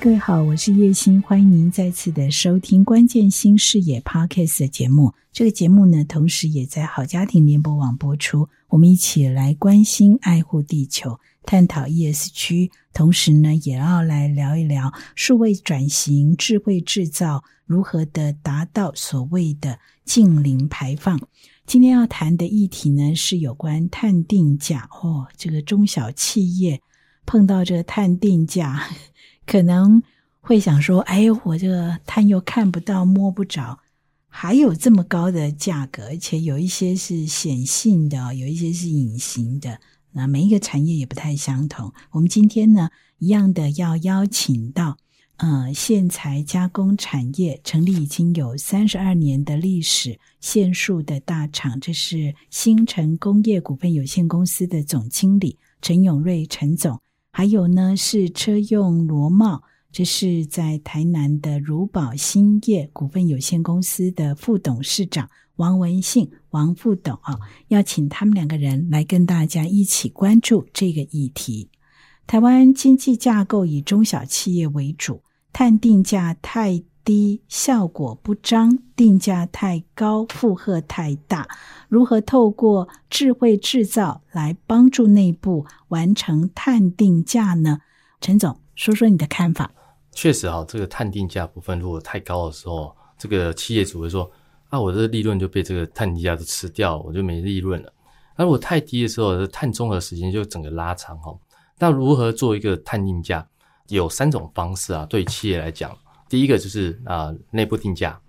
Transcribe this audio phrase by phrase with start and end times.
[0.00, 5.12] 各位好，我是叶欣，欢迎您再次的收听《关键新视野》Podcast 的节目。
[5.32, 8.48] 这个节目呢，同时也在好家庭联播网播出。
[8.68, 21.20] 我们一起来关心、爱护地球，探讨 ESG，同时呢，也要来聊一聊数位转型、智慧制造如何的达到所谓的净零排放。
[21.66, 25.26] 今天要谈的议题呢，是有关碳定价哦。
[25.36, 26.80] 这个中小企业
[27.26, 28.88] 碰到这个碳定价。
[29.48, 30.02] 可能
[30.40, 33.78] 会想说：“哎，我这个碳又看不到、摸不着，
[34.28, 39.80] 还有这么高的价格，而且有一些是显性的，有一些是隐形的。
[40.12, 41.94] 那每一个产业也不太相同。
[42.10, 44.98] 我们今天呢，一样的要邀请到，
[45.36, 57.00] 呃，线材加工产业成立已经有三十二年的历史，线束的大厂，这是新城工业股份有限公司的总经理陈永瑞陈总。”
[57.38, 67.38] 还有呢，是车用螺帽，这是在台南的如宝兴业股份有限公司的副董事长王文信，王副董啊，
[67.68, 71.70] 要请他们两个人来跟大家一起关注这个议题。
[72.26, 75.22] 台湾经济架构以中小企业为主，
[75.52, 76.82] 碳定价太。
[77.08, 81.48] 低效果不彰，定价太高，负荷太大。
[81.88, 87.80] 如何透过智慧制造来帮助内部完成碳定价呢？
[88.20, 89.70] 陈总，说说你的看法。
[90.12, 94.30] 确实哈，这个碳定价部分如果太高的时候，这个企业主会说
[94.68, 97.90] ：“啊，我的利润就被这个碳定价都吃掉，我就没利润了。”
[98.36, 101.34] 那如果太低的时候，碳中和时间就整个拉长哈。
[101.78, 103.48] 那如何做一个碳定价？
[103.88, 105.96] 有三种方式啊，对企业来讲。
[106.28, 108.20] 第一个就是啊内部定价，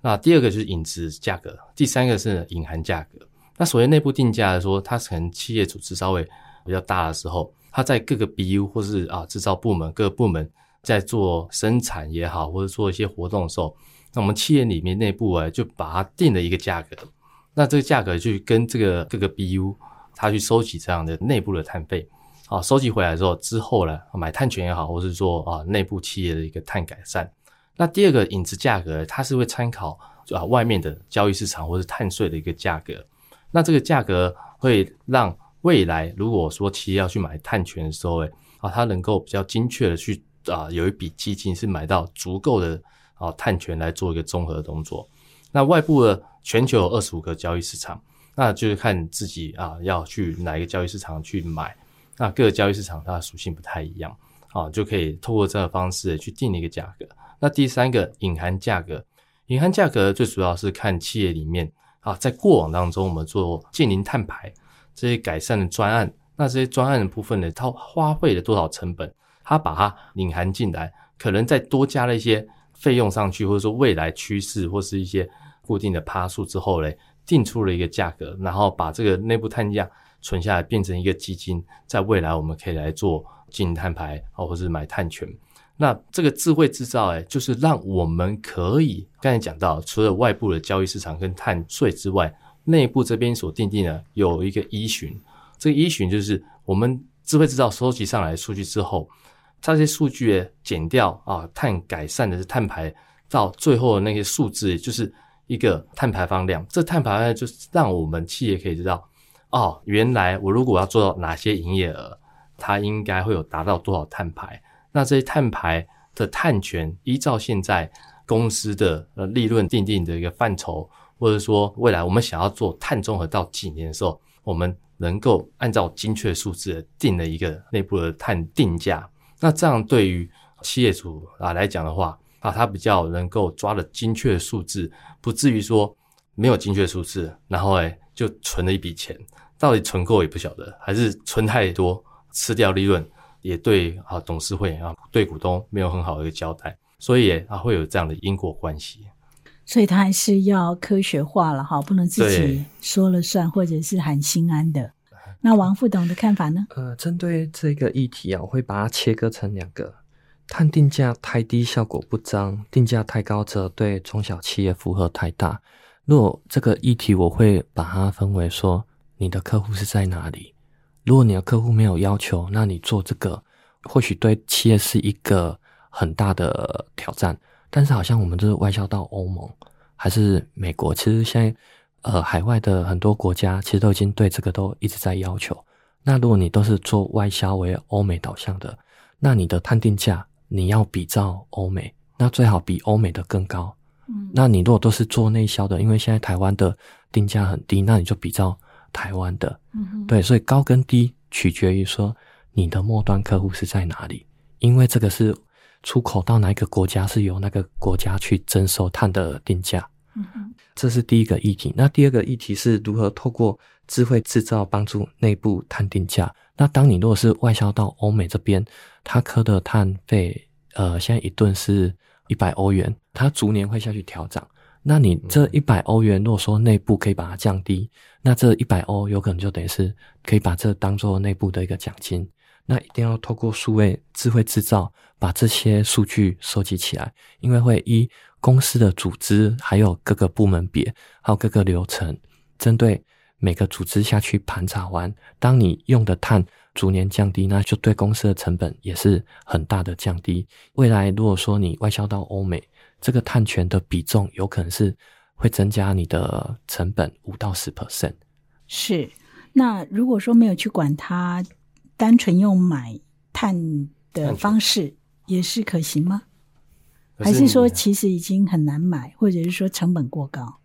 [0.00, 3.18] 那第二个就是隐值价格，第三个是隐含价格。
[3.56, 6.22] 那所谓内部定价来说，它可能企业组织稍微
[6.64, 10.48] 比较大的时候，它在各个 BU 或是啊制造部门各个部门
[10.82, 13.74] 在做生产也好，或者做一些活动的时候，
[14.14, 16.96] 那我们企业里面内部啊就把它定了一个价格，
[17.54, 19.74] 那这个价格就跟这个各个 BU
[20.14, 22.08] 它去收集这样的内部的碳费。
[22.48, 27.30] 啊，收集回来之后，之后呢，买碳权也好，或是说啊，内部企业的一个碳改善。
[27.78, 29.96] 那第二个影子价格，它是会参考
[30.32, 32.92] 啊外面的交易市场或是碳税的一个价格。
[33.52, 42.82] 那这个价格会让未来如果说企业要去买碳权的时候，诶啊，它能够比较精确的去啊有一笔基金是买到足够的
[43.14, 45.08] 啊碳权来做一个综合的动作。
[45.52, 48.02] 那外部的全球有二十五个交易市场，
[48.34, 51.74] 那就是看自己啊要去哪一个交易市场去买。
[52.16, 54.14] 那各个交易市场它的属性不太一样，
[54.52, 57.06] 啊，就可以透过这个方式去定一个价格。
[57.38, 59.04] 那第三个隐含价格，
[59.46, 64.52] 隐含价格最主要是看企业里面啊，在过往当中我们做建零碳排
[64.94, 69.12] 这些改善的专案，那这些专案的部分呢，它花费了多少成本，
[69.42, 75.28] 它把它隐含进来，可能再多加了一些费用上去，或者说未来趋势或是一些
[75.62, 79.88] 固定的趴数之后嘞，定出了一个价格，然后把这个内部碳价。
[80.20, 85.28] 存下来变成一个基金，在未来我们可以来做进碳排啊，或是买碳权。
[85.80, 95.16] 那这个智慧制造，哎，就是让我们可以刚才讲到，除了外部的交易市场跟碳税之外，内部这边所定定的有一个依循。
[95.56, 99.08] 这个依循就是我们智慧制造收集上来数据之后，
[99.60, 102.92] 这些数据减掉啊，碳改善的是碳排，
[103.30, 105.12] 到最后的那些数字，就是
[105.46, 106.66] 一个碳排放量。
[106.68, 109.08] 这碳排放量就是让我们企业可以知道。
[109.50, 112.18] 哦，原来我如果要做到哪些营业额，
[112.56, 114.60] 它应该会有达到多少碳排？
[114.98, 117.88] 那这些碳排的碳权，依照现在
[118.26, 129.08] 公司的呃利润定定的一个范畴，或者说未来我们想要做碳中和到几年的时候，我们能够按照精确数字定了一个内部的碳定价。
[129.38, 130.28] 那这样对于
[130.62, 134.90] 企业主啊来讲的话，啊，他比较能够抓的精确数字，
[135.20, 135.96] 不至于说
[136.34, 139.16] 没有精确数字，然后哎就存了一笔钱。
[139.56, 142.02] 到底存够也不晓得，还是存太多
[142.32, 143.08] 吃掉利润，
[143.40, 149.06] 也对啊董事会啊对股东没有很好的一个交代，所以啊会有这样的因果关系。
[149.64, 154.92] 所以他还是要科学化了哈，不能自己说了算，或者是很心安的。
[155.42, 156.66] 那王副董的看法呢？
[156.70, 159.94] 呃，针对这个议题啊，我会把它切割成两个：
[160.48, 165.60] 碳定价太低，效果不彰；定价太高，则对中小企业负荷太大。
[166.04, 168.84] 若这个议题，我会把它分为说。
[169.20, 170.54] 你的客户是在哪里？
[171.04, 173.42] 如果你的客户没有要求，那你做这个
[173.84, 175.58] 或许对企业是一个
[175.90, 177.38] 很大的挑战。
[177.70, 179.48] 但是好像我们这是外销到欧盟
[179.94, 181.54] 还是美国，其实现在
[182.02, 185.56] 呃海外的很多国家其实都已经对这个都一直在要求。
[186.02, 188.76] 那如果你都是做外销为欧美导向的，
[189.18, 193.74] 那你的探定价你要比照欧美，那最好比欧美的更高。
[194.06, 196.74] 嗯，那你如果都是做内销的，因为现在台湾的
[197.12, 198.58] 定价很低，那你就比照
[198.92, 199.60] 台湾的。
[199.72, 202.16] 嗯对，所以高跟低取决于说
[202.52, 204.26] 你的末端客户是在哪里，
[204.58, 205.36] 因为这个是
[205.82, 209.88] 出口到哪一个国家是由那个国家去征收碳的定价。
[210.16, 211.72] 嗯哼，这是第一个议题。
[211.76, 216.34] 那第二个议题是如何透过智慧制造帮助内部碳定价。
[216.56, 218.64] 那当你如果是外销到欧美这边，
[219.04, 221.94] 它科的碳费，呃，现在一吨是
[222.26, 224.44] 一百欧元，它逐年会下去调涨。
[224.82, 227.90] 那你这一百欧元，如果说内部可以把它降低，
[228.22, 232.28] 那这一百欧有可能就等于是可以把这当做内部的一个奖金。
[232.64, 238.08] 那一定要透过数位智慧制造，把这些数据收集起来，因为会依
[238.40, 242.14] 公司的组织，还有各个部门别，还有各个流程，
[242.58, 243.02] 针对
[243.38, 250.46] 每个组织下去盘查完，当你用的碳逐年降低，那就对公司的成本也是很大的降低。
[250.74, 252.62] 未来如果说你外销到欧美，
[253.00, 254.96] 这个碳权的比重有可能是
[255.34, 258.14] 会增加你的成本五到十 percent。
[258.66, 259.08] 是，
[259.52, 261.44] 那如果说没有去管它，
[261.96, 262.98] 单纯用买
[263.32, 264.96] 碳的方式
[265.26, 266.22] 也是可行吗？
[267.16, 270.58] 还是说其实已经很难买，或者是说成本过高？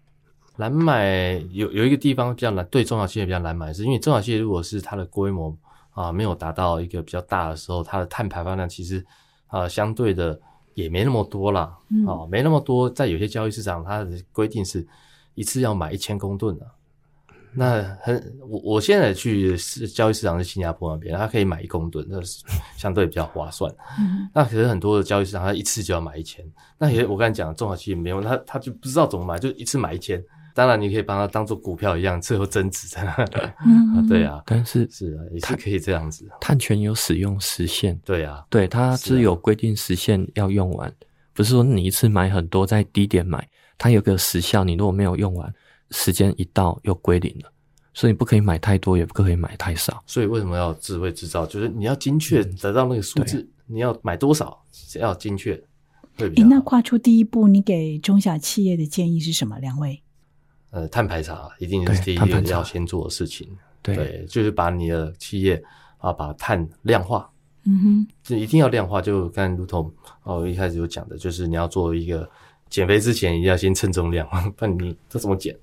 [0.57, 5.55] 难买有有一个地方比较难，对中小企业比较难买，是因为中小企业如果是它的规模
[5.91, 9.05] 啊没有达到一个比较大的时候，它的碳排放量其实
[9.45, 10.41] 啊相对的。
[10.73, 11.77] 也没那么多啦，
[12.07, 12.89] 哦，没那么多。
[12.89, 14.85] 在有些交易市场，它的规定是
[15.35, 16.65] 一次要买一千公吨的。
[17.55, 22.43] 那很，我我现在去市交易市场是新加坡那边，它可以买一公吨，那是
[22.75, 23.71] 相对比较划算。
[24.33, 26.43] 那可是很多的交易市场，它一次就要买一千。
[26.79, 30.23] 那也我刚才讲，中小企业没有，他他就不知道怎么买，就一次买一千。
[30.53, 33.55] 当然，你可以把它当做股票一样，最后增值的。
[33.65, 36.29] 嗯，对啊，但是是啊，也是可以这样子。
[36.39, 40.93] 碳权有使用时限，对啊，对，它是有规定时限要用完，
[41.33, 43.47] 不是说你一次买很多在低点买，
[43.77, 45.51] 它有个时效，你如果没有用完，
[45.89, 47.51] 时间一到又归零了，
[47.93, 50.03] 所以不可以买太多，也不可以买太少。
[50.05, 51.45] 所以为什么要智慧制造？
[51.47, 54.63] 就是你要精确得到那个数字，你要买多少
[54.99, 55.59] 要精确。
[56.15, 59.57] 对，那跨出第一步，你给中小企业的建议是什么？
[59.57, 60.03] 两位？
[60.73, 63.47] 呃，碳排查一定是第一件要先做的事情。
[63.83, 65.63] 对，就是把你的企业
[65.99, 67.29] 啊，把碳量化。
[67.65, 68.99] 嗯哼，这一定要量化。
[68.99, 69.93] 就刚如同
[70.23, 72.27] 哦一开始有讲的，就是你要做一个
[72.71, 74.27] 减肥之前，一定要先称重量。
[74.57, 75.55] 不然你这怎么减？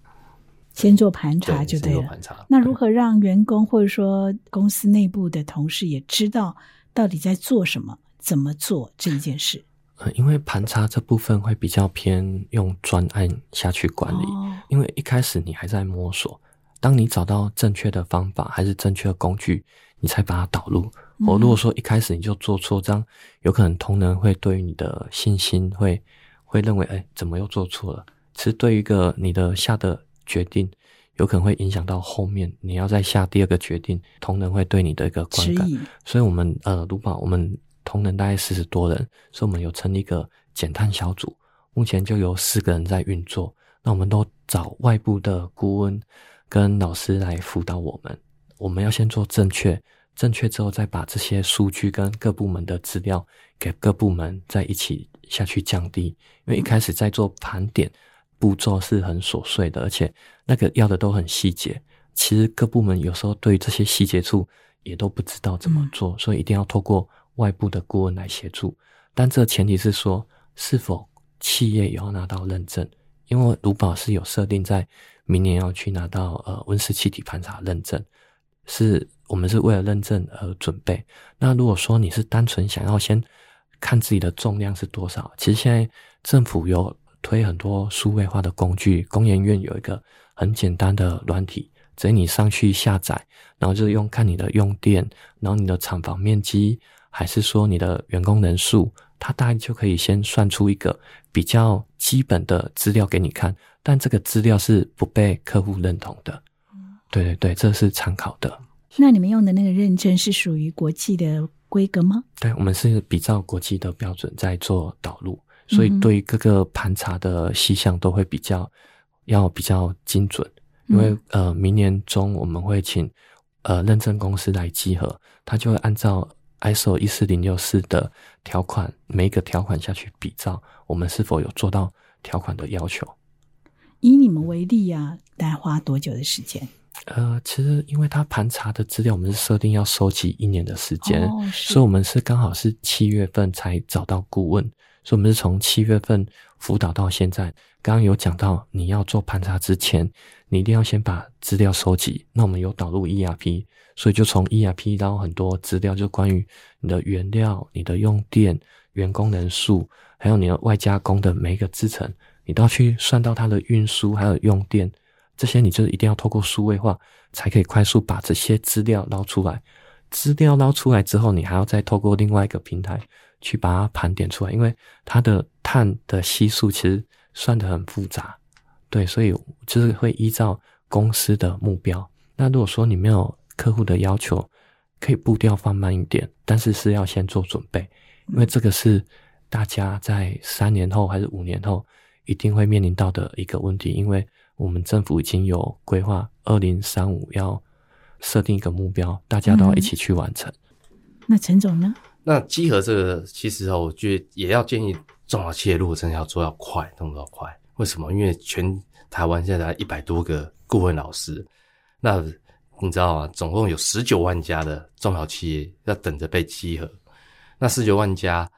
[0.75, 2.03] 先做盘查就对了。
[2.03, 2.47] 盘查。
[2.49, 6.57] 那如何让员工或者说公司内部的同事也知道
[6.95, 9.65] 到底在做什么、怎么做这一件事？
[10.15, 14.25] 因为盘查这部分会比较偏用专案下去管理，
[14.69, 16.41] 因为一开始你还在摸索，
[16.81, 19.65] 当你找到正确的方法还是正确的工具，
[19.99, 20.91] 你才把它导入。
[21.27, 23.05] 我如果说一开始你就做错，这样
[23.43, 26.01] 有可能同仁会对于你的信心会
[26.45, 28.07] 会认为，哎，怎么又做错了？
[28.33, 30.71] 其实对于一个你的下的决定，
[31.17, 35.69] 有可能会影响到后面你要再下第二个决定，同仁会对你的一个观感。
[36.07, 37.57] 所以，我们呃，卢宝，我们。
[37.91, 38.97] 同仁大概四十多人，
[39.33, 41.37] 所以我们有成立一个减碳小组，
[41.75, 43.53] 目前就有四个人在运作。
[43.83, 46.01] 那我们都找外部的顾问
[46.49, 48.17] 跟老师来辅导我们。
[48.59, 49.77] 我们要先做正确，
[50.15, 53.27] 正确之后再把这些数据跟各部门的资料
[53.59, 56.17] 给各部门在一起下去降低。
[56.45, 57.91] 因为一开始在做盘点
[58.39, 60.15] 步骤是很琐碎的，而且
[60.47, 61.83] 那个要的都很细节。
[62.15, 64.47] 其实各部门有时候对这些细节处
[64.85, 67.09] 也都不知道怎么做，所以一定要透过。
[67.37, 68.77] 外部的顾问来协助，
[69.15, 71.09] 但这前提是说，是否
[71.39, 72.87] 企业也要拿到认证？
[73.29, 74.87] 因为卢宝是有设定在
[75.25, 78.05] 明年要去拿到呃温室气体盘查认证，
[78.67, 81.03] 是我们是为了认证而准备。
[81.39, 83.23] 那如果说你是单纯想要先
[83.79, 85.89] 看自己的重量是多少，其实现在
[86.23, 90.03] 政府有推很多数位化的工具，工研院有一个
[90.35, 93.15] 很简单的软体，只要你上去下载，
[93.59, 95.09] 然后就是用看你的用电，
[95.39, 96.81] 然后你的厂房面积。
[97.11, 100.99] 还是说你的员工人数，他大概就可以先算出一个
[101.31, 106.43] 比较基本的资料给你看，但这个资料是不被客户认同的。
[107.11, 108.59] 对对对，这是参考的。
[108.97, 112.23] 那你们用的那个认证是属于国际的规格吗？
[112.41, 115.39] 对，我们是比照国际的标准在做导入，
[115.69, 118.71] 所以对于各个盘查的细项都会比较
[119.27, 120.49] 要比较精准。
[120.87, 123.09] 因为呃，明年中我们会请
[123.63, 126.29] 呃认证公司来集合，他就会按照
[126.61, 128.11] ISO 一四零六四的
[128.45, 133.07] 条款，每一个条款下去比照，我们是否有做到条款的要求。
[134.01, 136.67] 以你们为例啊，大概花多久的时间？
[137.07, 144.63] 呃，其实因为他盘查的资料，我们是设定要收集一年的时间，哦所以我们是刚好是七月份才找到顾问，
[145.03, 146.27] 所以我们是从七月份
[146.61, 147.53] 辅导到现在。
[147.83, 150.09] 刚刚有讲到，你要做盘查之前，
[150.49, 152.25] 你一定要先把资料收集。
[152.33, 153.65] 那我们有导入 ERP，
[153.97, 156.47] 所以就从 ERP 到很多资料，就关于
[156.81, 158.59] 你的原料、你的用电、
[158.93, 159.89] 员工人数，
[160.19, 162.13] 还有你的外加工的每一个制成，
[162.45, 164.91] 你都要去算到它的运输还有用电。
[165.39, 166.99] 这些你就一定要透过数位化，
[167.33, 169.63] 才可以快速把这些资料捞出来。
[170.11, 173.01] 资料捞出来之后，你还要再透过另外一个平台
[173.41, 174.75] 去把它盘点出来，因为
[175.05, 177.03] 它的碳的系数其实
[177.33, 178.37] 算得很复杂，
[178.89, 179.35] 对，所以
[179.67, 182.09] 就是会依照公司的目标。
[182.37, 184.45] 那如果说你没有客户的要求，
[184.99, 187.89] 可以步调放慢一点，但是是要先做准备，
[188.29, 189.03] 因为这个是
[189.49, 191.85] 大家在三年后还是五年后
[192.25, 194.27] 一定会面临到的一个问题，因为
[194.57, 197.63] 我们政府已经有规划，二零三五要
[198.21, 200.53] 设定一个目标，大家都要一起去完成。
[201.27, 201.95] 那陈总呢？
[202.23, 204.93] 那集合这个，其实哦，我觉得也要建议
[205.27, 207.49] 中小企业，如果真的要做，要快，动作要快。
[207.77, 208.13] 为什么？
[208.13, 211.45] 因为全台湾现在一百多个顾问老师，
[211.99, 212.23] 那
[212.81, 213.31] 你知道吗？
[213.33, 216.91] 总共有十九万家的中小企业要等着被集合，
[217.59, 218.51] 那十九万家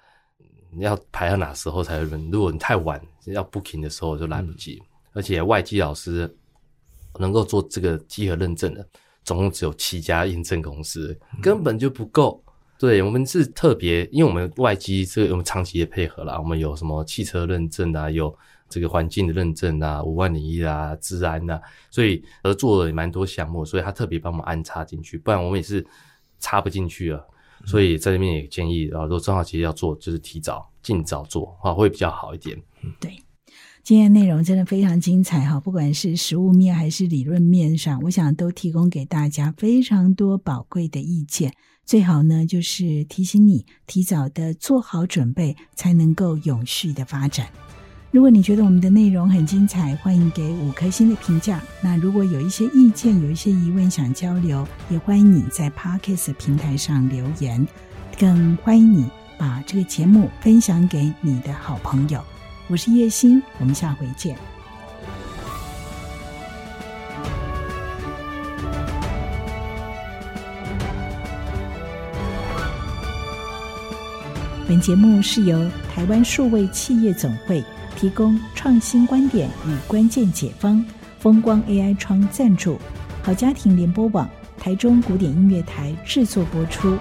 [0.71, 2.31] 你要排到哪时候才会轮？
[2.31, 6.29] 如果你太晚要 booking 的时候就来不及，而且外籍老师
[7.19, 8.87] 能够做这个集合认证的，
[9.25, 12.43] 总共只有七家验证公司，根本就不够。
[12.79, 18.37] 对我们是特别，因为我们外机这个我们长期的配合啦，我们有什么汽车认证啊，有
[18.69, 21.63] 这个环境的认证啊，五万零一啊，治安啊，
[21.93, 25.87] 所以合作也蛮多项目，所以他特别帮我们安插进去，不然我们也是
[26.41, 27.25] 插不进去了。
[27.65, 32.61] 所以在这边也建议啊，如果中小企业要做，就是提早尽早做啊，会比较好一点。
[32.99, 33.17] 对，
[33.85, 41.53] 今天内容真的非常精彩哈，不管是实物面还是理论面上，我想都提供给大家非常多宝贵的意见。
[41.85, 47.49] 最好呢，就是提醒你提早的做好准备，才能够永续的发展。
[48.13, 51.61] 如果你觉得我们的内容很精彩，欢迎给五颗星的评价。
[51.83, 57.67] 那如果有一些意见、有一些疑问想交流，也欢迎你在 Podcast 平台上留言，
[58.17, 62.23] 更欢迎你把这个节目分享给你的好朋友。
[62.73, 64.35] 我是叶欣，我们下回见。
[74.67, 77.63] 本节目是由台湾数位企业总会
[77.95, 80.83] 提供创新观点与关键解方，
[81.19, 82.79] 风光 AI 窗赞助，
[83.23, 84.27] 好家庭联播网
[84.57, 86.97] 台中古典音乐台制作播出。